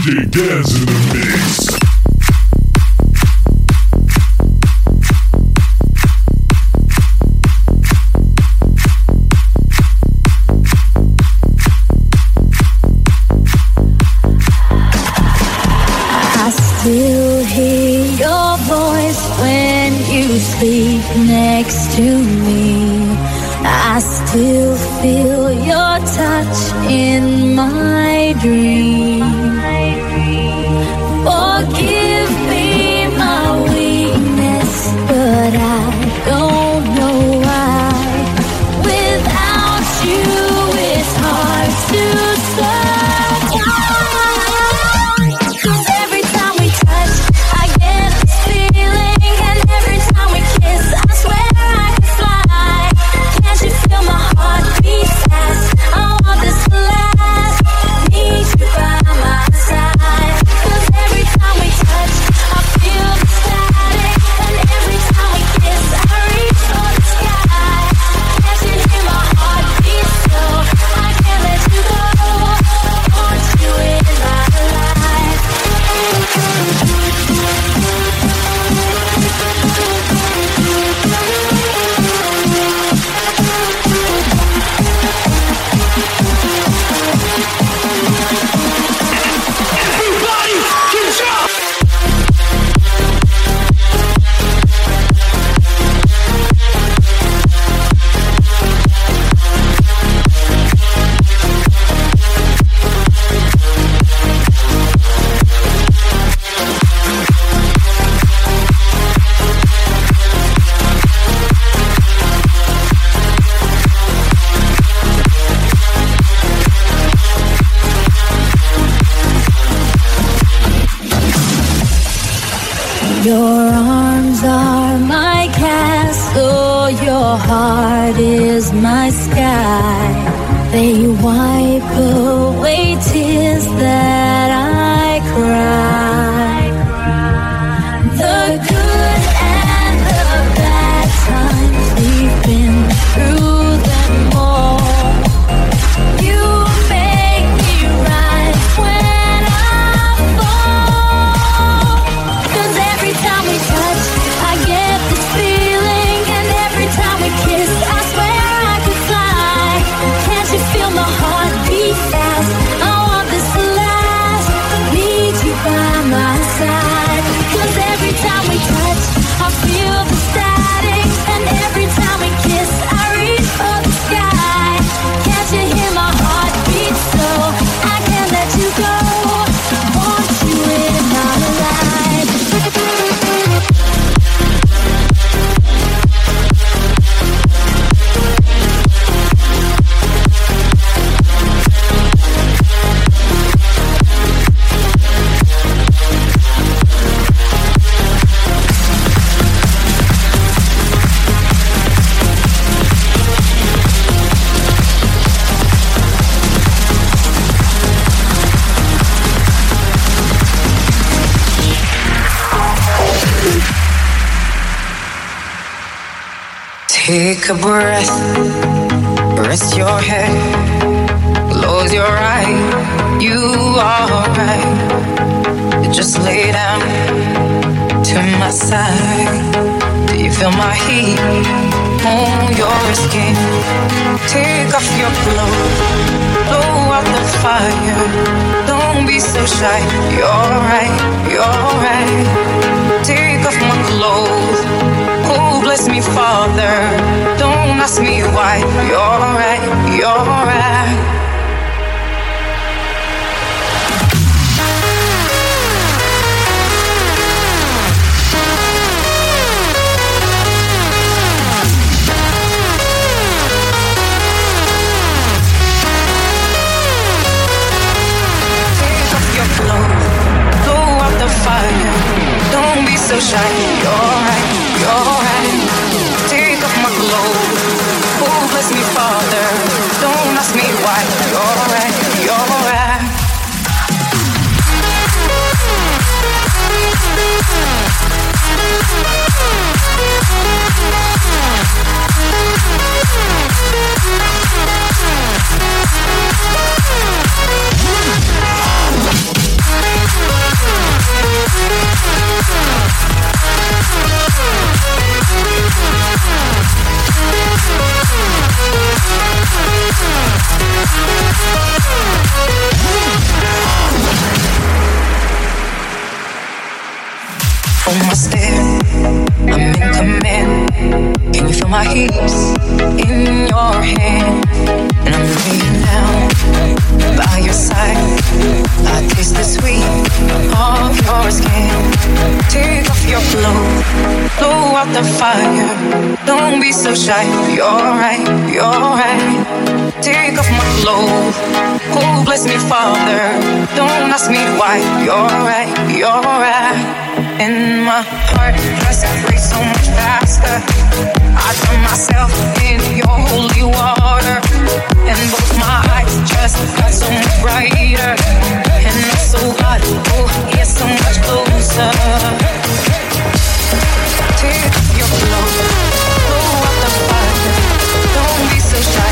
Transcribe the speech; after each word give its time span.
DJ 0.00 0.30
Gaz 0.30 0.74
in 0.80 0.86
the 0.86 0.92
mix. 1.12 1.80
still 16.80 17.44
hear 17.44 18.06
your 18.16 18.56
voice 18.56 19.22
when 19.38 19.92
you 20.10 20.38
sleep 20.38 21.02
next 21.28 21.94
to 21.96 22.02
me. 22.46 23.12
I 23.62 23.98
still 24.00 24.76
feel 25.02 25.52
your 25.52 25.98
touch 26.16 26.90
in 26.90 27.54
my 27.54 28.34
dreams. 28.40 28.89
Your 123.22 123.34
arms 123.34 124.42
are 124.44 124.98
my 124.98 125.46
castle, 125.52 126.88
your 127.04 127.36
heart 127.36 128.16
is 128.16 128.72
my 128.72 129.10
sky. 129.10 130.70
They 130.72 131.06
wipe 131.06 131.92
away 131.98 132.96
tears 133.12 133.66
that 133.82 134.29
a 217.50 217.54
breath, 217.54 218.10
rest 219.46 219.76
your 219.76 219.98
head, 219.98 220.30
close 221.50 221.92
your 221.92 222.06
eyes. 222.06 223.22
You 223.22 223.40
are 223.76 224.06
right. 224.38 225.92
Just 225.92 226.18
lay 226.20 226.52
down 226.52 226.80
to 228.04 228.16
my 228.38 228.50
side. 228.50 229.42
Do 230.06 230.14
you 230.22 230.30
feel 230.30 230.52
my 230.52 230.74
heat 230.86 231.18
on 232.06 232.54
your 232.54 232.82
skin? 232.94 233.34
Take 234.30 234.70
off 234.78 234.88
your 235.02 235.14
clothes, 235.22 235.78
blow 236.46 236.94
out 236.96 237.06
the 237.14 237.22
fire. 237.42 238.02
Don't 238.70 239.06
be 239.08 239.18
so 239.18 239.44
shy. 239.44 239.80
You're 240.14 240.52
right, 240.70 240.94
you're 241.32 241.66
right. 241.86 243.02
Take 243.02 243.42
off 243.44 243.58
my 243.60 243.76
clothes 243.90 244.99
bless 245.60 245.88
me, 245.88 246.00
Father. 246.00 246.72
Don't 247.38 247.68
ask 247.80 248.00
me 248.00 248.22
why. 248.22 248.58
You're 248.88 249.20
right, 249.36 249.62
you're 249.96 250.24
right. 250.26 251.29
I'm 318.02 318.08
in 319.48 319.74
command. 319.92 320.72
Can 321.34 321.48
you 321.48 321.54
feel 321.54 321.68
my 321.68 321.84
heat 321.84 322.10
in 323.04 323.46
your 323.46 323.72
hand? 323.82 324.44
And 325.04 325.14
I'm 325.14 325.26
laying 325.44 325.78
down 325.84 327.16
by 327.16 327.38
your 327.44 327.52
side. 327.52 327.96
I 328.88 329.06
taste 329.12 329.34
the 329.34 329.44
sweet 329.44 329.84
of 330.56 330.96
your 331.04 331.30
skin. 331.30 331.76
Take 332.48 332.88
off 332.90 333.04
your 333.06 333.20
clothes, 333.32 333.84
blow 334.38 334.76
out 334.80 334.90
the 334.96 335.04
fire. 335.18 336.16
Don't 336.24 336.60
be 336.60 336.72
so 336.72 336.94
shy. 336.94 337.24
You're 337.54 337.90
right, 338.00 338.24
you're 338.48 338.64
right. 338.64 339.44
Take 340.00 340.38
off 340.38 340.50
my 340.50 340.68
clothes. 340.80 341.36
Oh, 341.92 342.22
bless 342.24 342.46
me, 342.46 342.56
Father. 342.56 343.22
Don't 343.76 344.10
ask 344.10 344.30
me 344.30 344.42
why. 344.58 344.78
You're 345.04 345.36
right, 345.44 345.68
you're 345.94 346.08
right 346.08 347.09
in 347.40 347.84
my 347.84 348.02
heart. 348.04 348.54
Press 348.84 349.00
free 349.24 349.40
so 349.40 349.56
much 349.72 349.88
faster. 349.96 350.56
I 351.32 351.48
drown 351.64 351.80
myself 351.82 352.30
in 352.60 352.80
your 353.00 353.16
holy 353.32 353.64
water, 353.64 354.36
and 355.08 355.20
both 355.32 355.52
my 355.56 355.76
eyes 355.96 356.12
just 356.28 356.56
got 356.76 356.92
so 356.92 357.08
much 357.08 357.32
brighter. 357.40 358.12
And 358.84 358.96
it's 359.08 359.32
so 359.32 359.40
hot, 359.60 359.80
oh, 360.14 360.28
yeah, 360.52 360.68
so 360.68 360.84
much 360.84 361.16
closer. 361.24 361.90
Take 364.40 364.76
your 365.00 365.08
clothes, 365.08 365.56
blow 366.28 366.68
up 366.68 366.76
the 366.84 366.90
fire. 367.08 367.36
Don't 368.14 368.44
be 368.52 368.60
so 368.60 368.78
shy. 368.92 369.09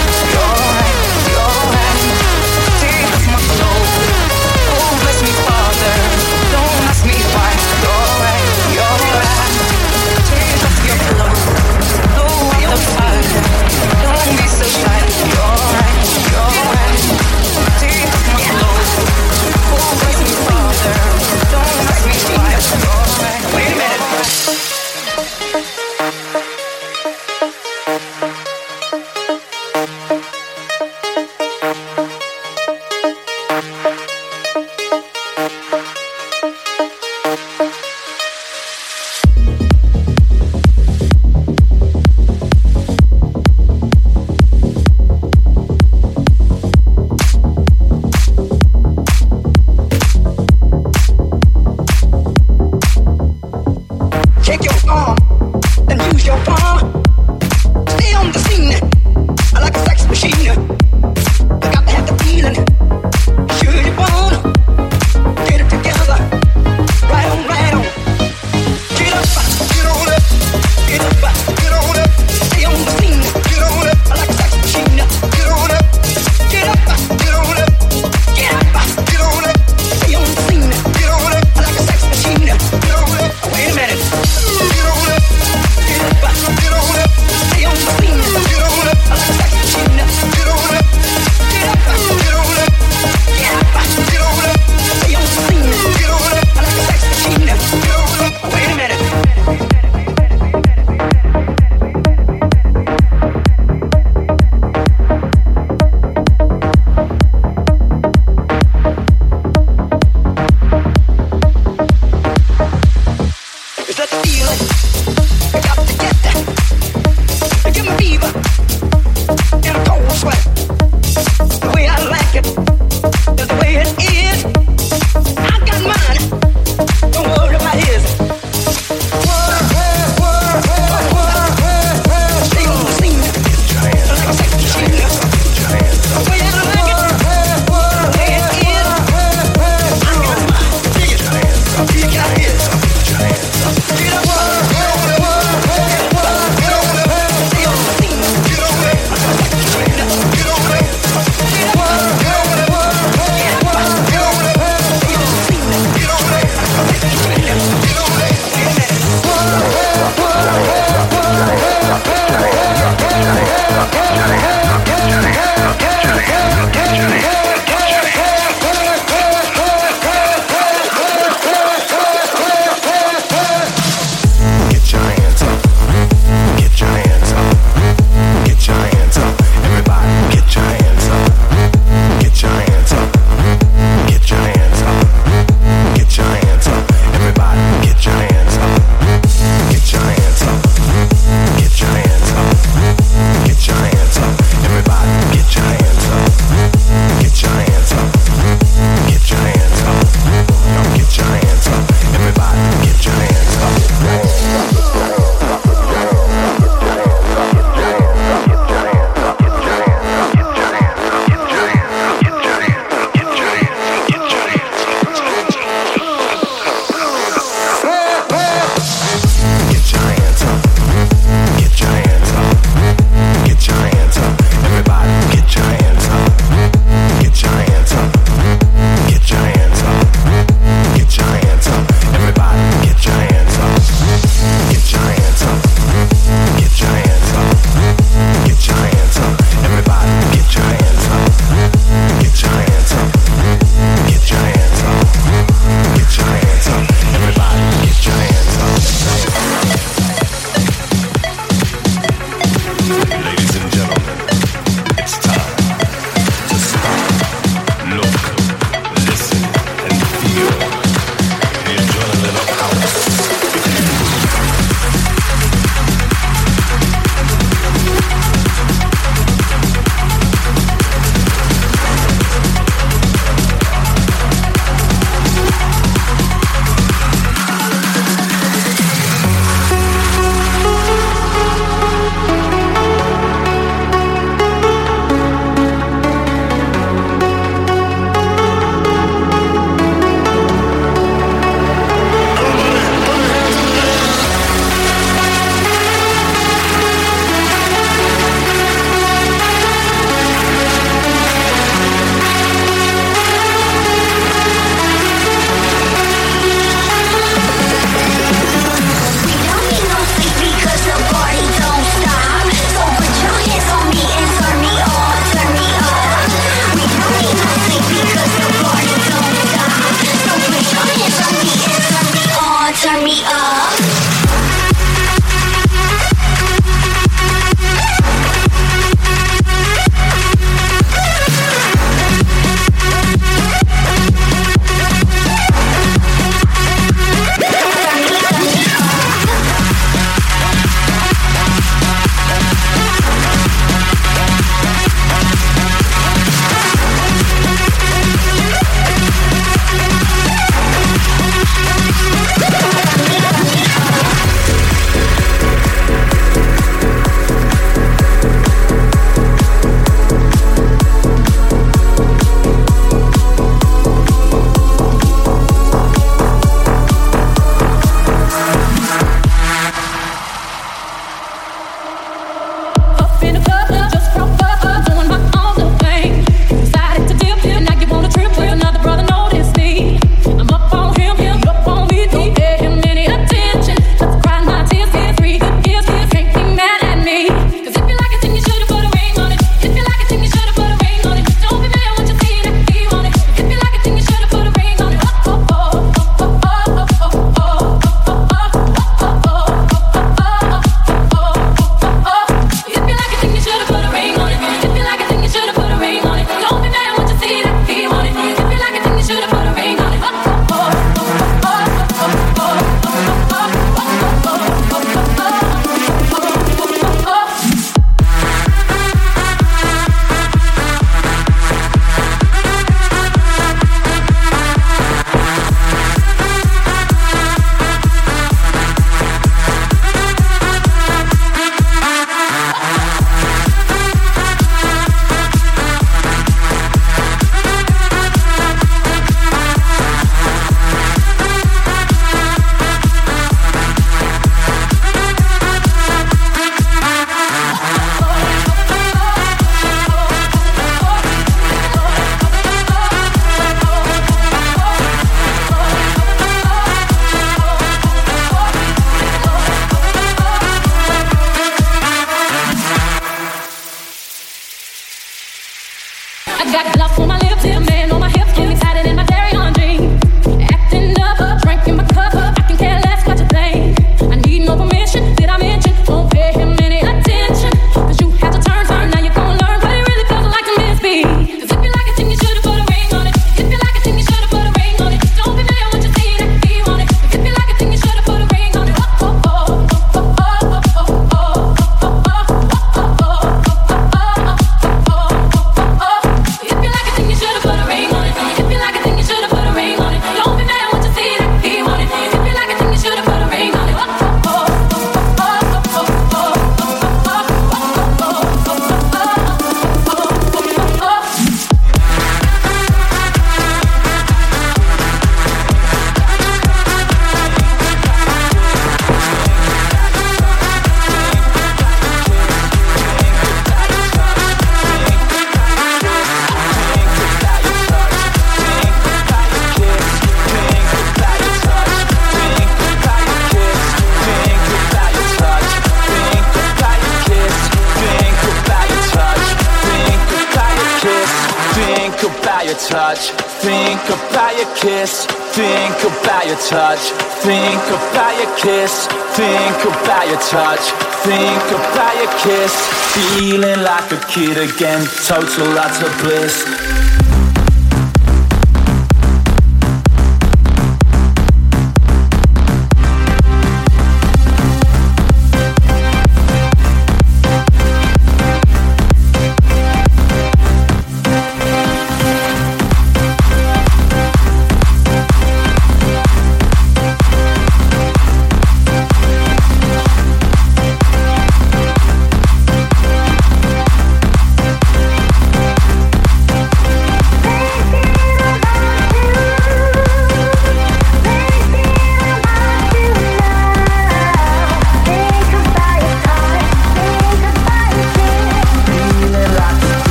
think 545.07 545.77
about 545.85 546.27
your 546.27 546.39
touch, 546.39 546.91
think 547.23 547.63
about 547.71 548.15
your 548.19 548.33
kiss, 548.37 548.87
think 549.15 549.59
about 549.65 550.09
your 550.09 550.21
touch, 550.21 550.65
think 551.05 551.45
about 551.53 551.95
your 552.01 552.13
kiss, 552.19 552.55
feeling 552.95 553.63
like 553.63 553.91
a 553.93 554.01
kid 554.07 554.37
again, 554.39 554.85
total 555.07 555.47
lots 555.55 555.83
of 555.83 555.91
bliss. 556.03 557.08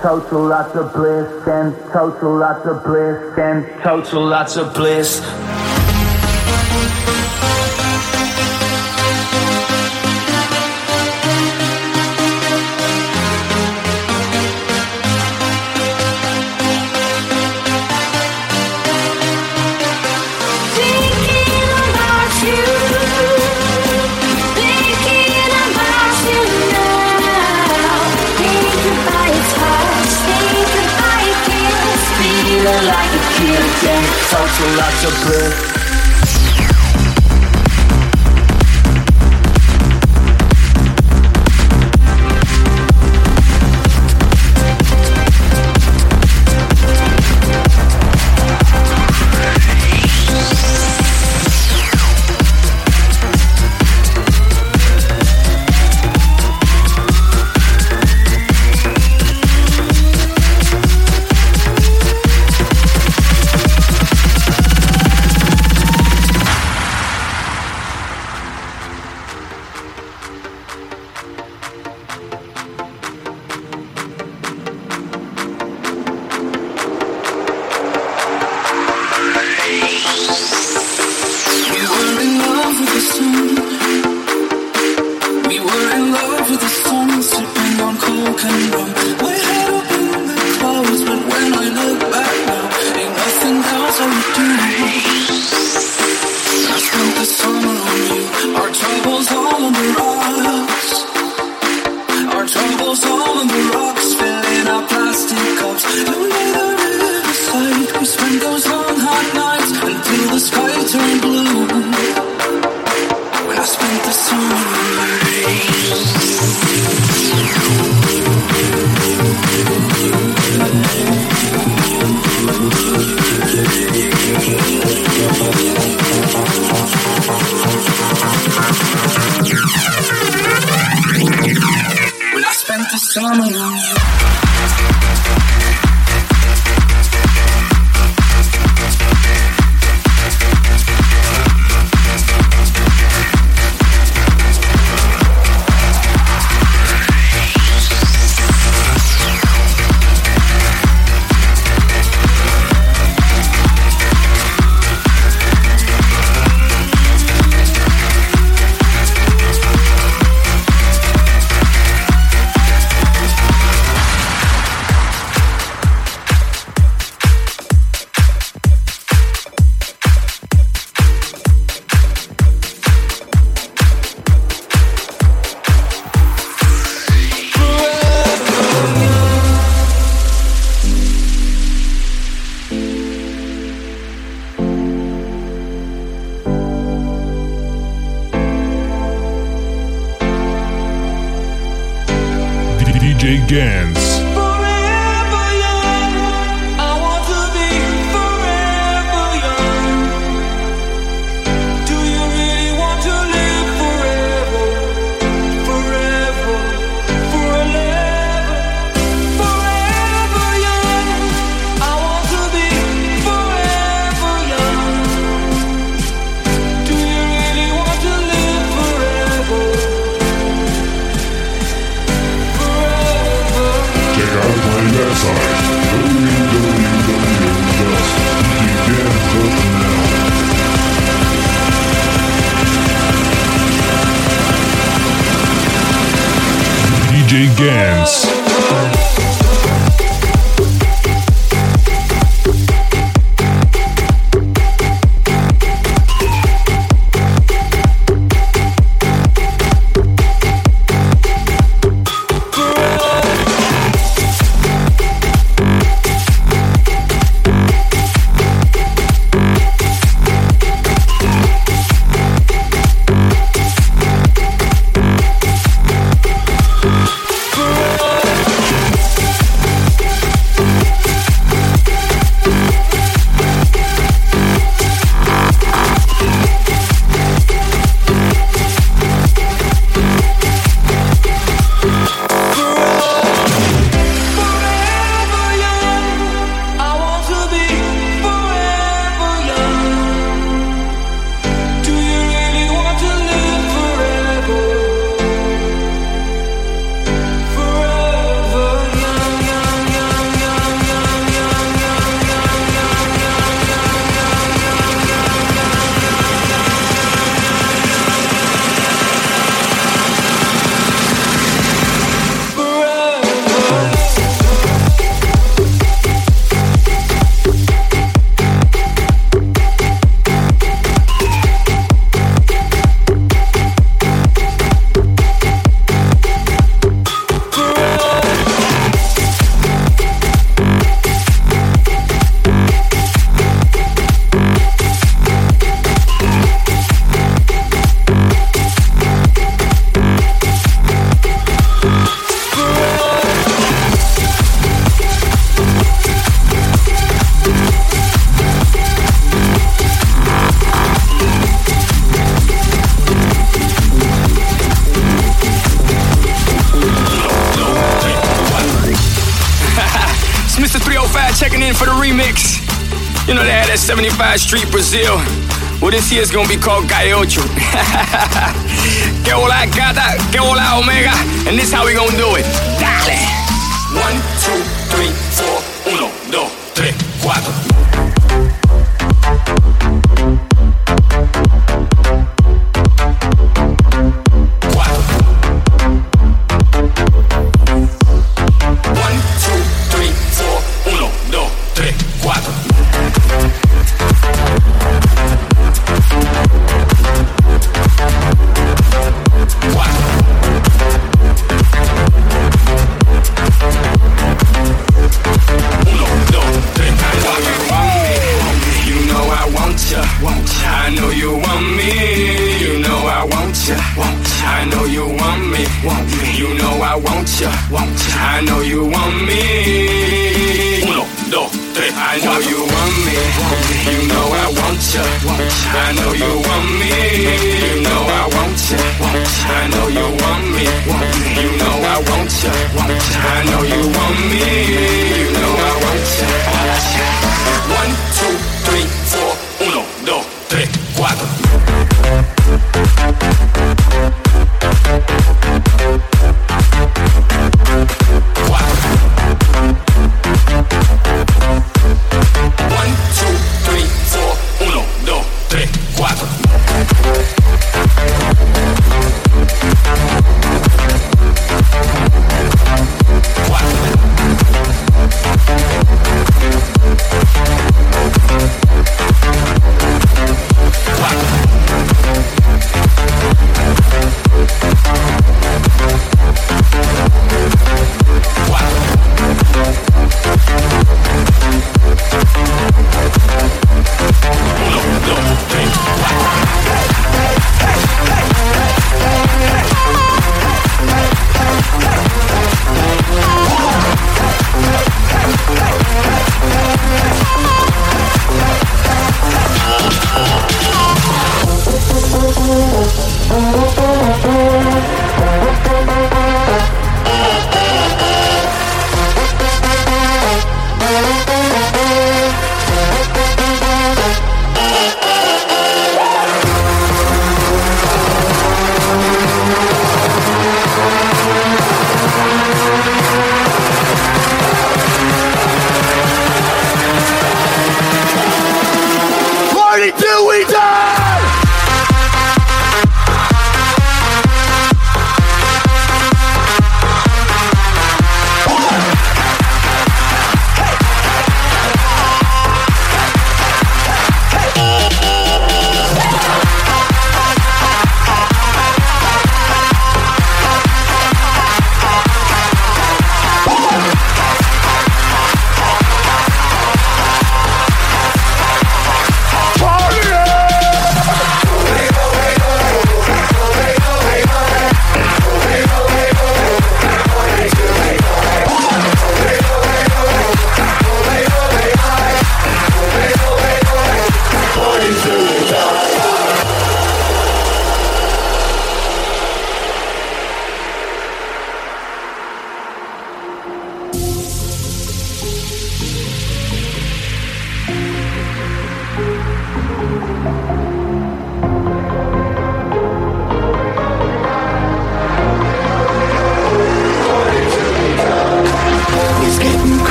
total 0.00 0.46
lots 0.46 0.74
of 0.76 0.92
bliss 0.92 1.46
and 1.46 1.74
total 1.92 2.36
lots 2.36 2.66
of 2.66 2.84
bliss 2.84 3.38
and 3.38 3.64
total 3.82 4.24
lots 4.26 4.56
of 4.56 4.72
bliss. 4.74 5.20
broken 88.42 88.69
at 363.70 363.78
75 363.78 364.40
Street, 364.40 364.70
Brazil. 364.70 365.14
Well, 365.80 365.90
this 365.90 366.10
year's 366.12 366.30
gonna 366.30 366.48
be 366.48 366.56
called 366.56 366.88
Calle 366.88 367.14
Ocho. 367.14 367.42
que 369.24 369.32
hola 369.32 369.64
gata, 369.70 370.18
que 370.32 370.40
hola 370.40 370.76
omega, 370.76 371.14
and 371.46 371.56
this 371.56 371.72
how 371.72 371.86
we 371.86 371.94
gonna 371.94 372.16
do 372.18 372.34
it. 372.34 372.44
Dale! 372.82 373.16
One, 373.94 374.18
two, 374.42 374.59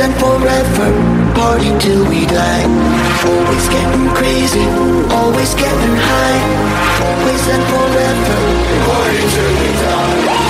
and 0.00 0.14
forever. 0.14 0.88
Party 1.34 1.70
till 1.78 2.08
we 2.08 2.24
die. 2.26 2.64
Always 3.26 3.68
getting 3.68 4.08
crazy, 4.16 4.66
always 5.12 5.54
getting 5.54 5.96
high. 6.08 6.40
Always 7.06 7.44
and 7.54 7.64
forever. 7.72 8.38
Party 8.86 9.24
till 9.34 9.52
we 9.60 9.68
die. 9.82 10.49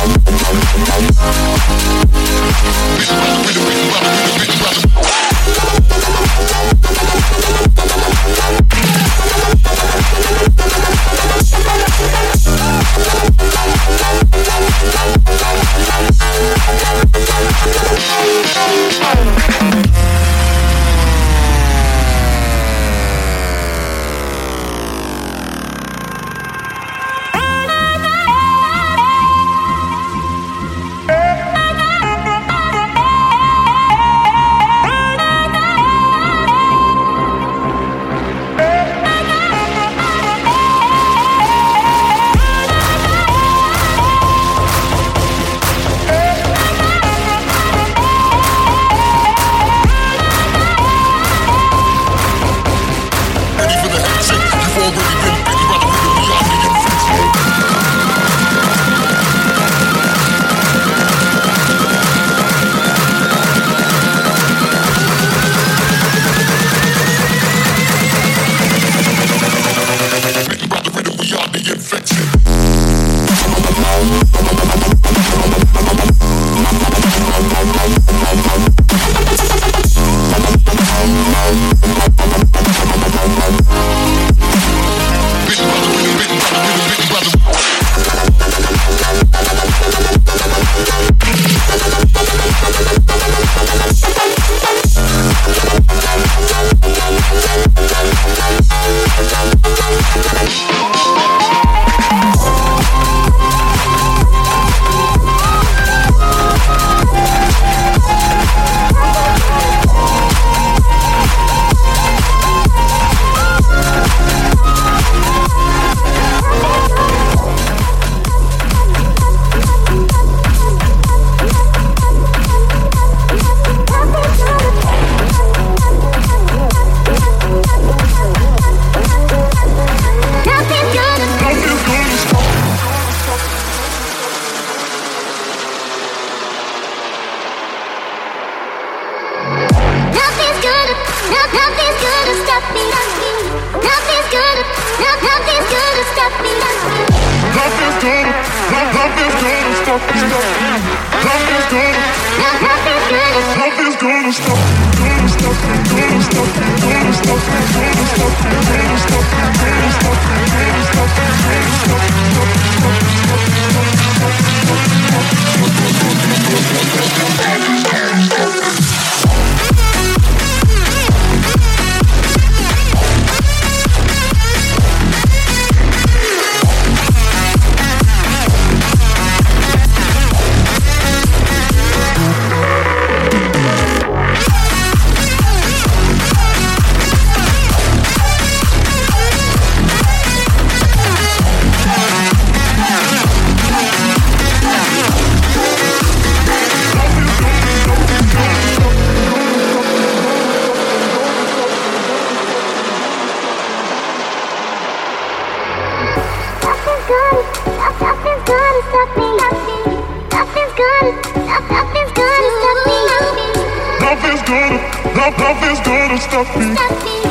stop 216.21 216.55
me. 216.55 216.75
Stop 216.75 217.03
me. 217.03 217.30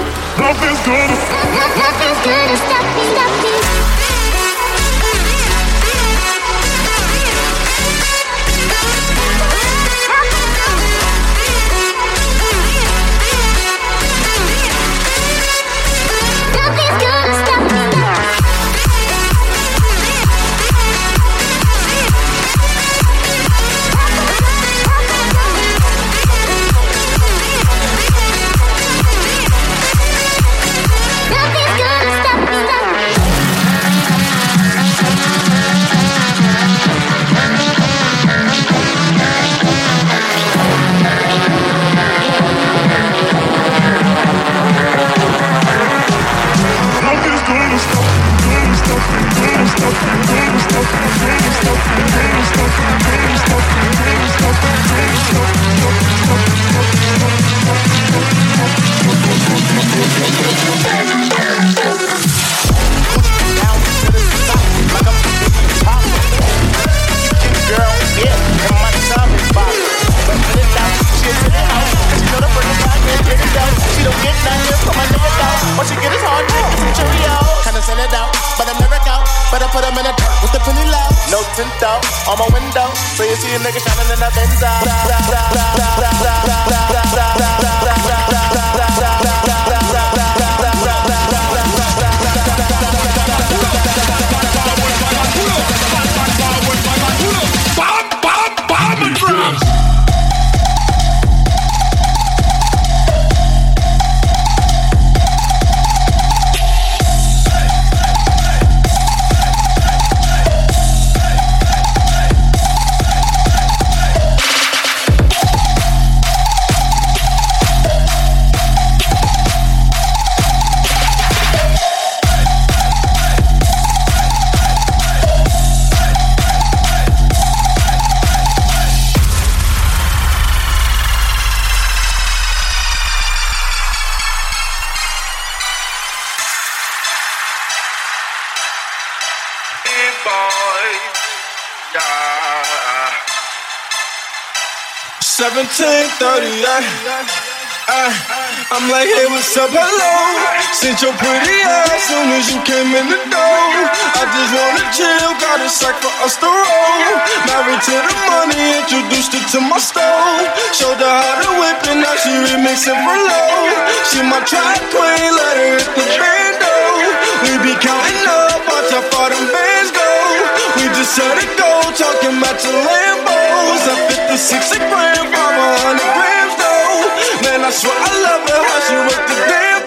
1738. 145.51 146.63
Uh, 147.91 148.07
I'm 148.71 148.87
like, 148.87 149.11
hey, 149.11 149.27
what's 149.35 149.51
up, 149.59 149.75
hello? 149.75 150.15
Sent 150.71 151.03
your 151.03 151.11
pretty 151.19 151.59
ass 151.67 152.07
soon 152.07 152.31
as 152.39 152.47
you 152.55 152.63
came 152.63 152.95
in 152.95 153.11
the 153.11 153.19
door. 153.27 153.67
I 154.15 154.31
just 154.31 154.53
wanna 154.55 154.87
chill, 154.95 155.35
got 155.43 155.59
a 155.59 155.67
sack 155.67 155.99
for 155.99 156.15
us 156.23 156.39
to 156.39 156.47
roll. 156.47 157.03
Married 157.51 157.83
to 157.83 157.97
the 157.99 158.15
money, 158.31 158.79
introduced 158.79 159.35
her 159.35 159.43
to 159.59 159.61
my 159.67 159.83
stove. 159.83 160.47
Showed 160.71 161.03
her 161.03 161.11
how 161.19 161.43
to 161.43 161.51
whip 161.59 161.83
and 161.91 161.99
now 161.99 162.15
she 162.23 162.31
remixing 162.31 162.95
for 163.03 163.19
low. 163.19 163.75
She 164.07 164.23
my 164.23 164.39
track 164.47 164.79
queen, 164.95 165.31
let 165.35 165.55
her 165.59 165.83
hit 165.83 165.91
the 165.99 166.07
bando. 166.15 166.75
We 167.43 167.59
be 167.67 167.75
counting 167.83 168.23
up, 168.31 168.71
watch 168.71 168.95
how 168.95 169.03
far 169.11 169.35
them 169.35 169.51
bands 169.51 169.91
go. 169.91 170.11
We 170.79 170.87
just 170.95 171.11
set 171.19 171.43
it 171.43 171.51
go, 171.59 171.91
talking 171.99 172.39
about 172.39 172.63
your 172.63 172.79
Lambos. 172.87 174.20
I 174.41 174.43
56 174.43 174.73
a 174.73 174.79
gram, 174.89 175.27
500 175.37 176.01
grams 176.17 176.55
though. 176.57 177.45
Man, 177.45 177.61
I 177.61 177.71
swear 177.71 177.93
I 177.93 178.09
love 178.25 178.49
her, 178.49 178.63
how 178.65 178.81
she 178.89 178.97
work 178.97 179.29
the 179.29 179.37
damn. 179.53 179.80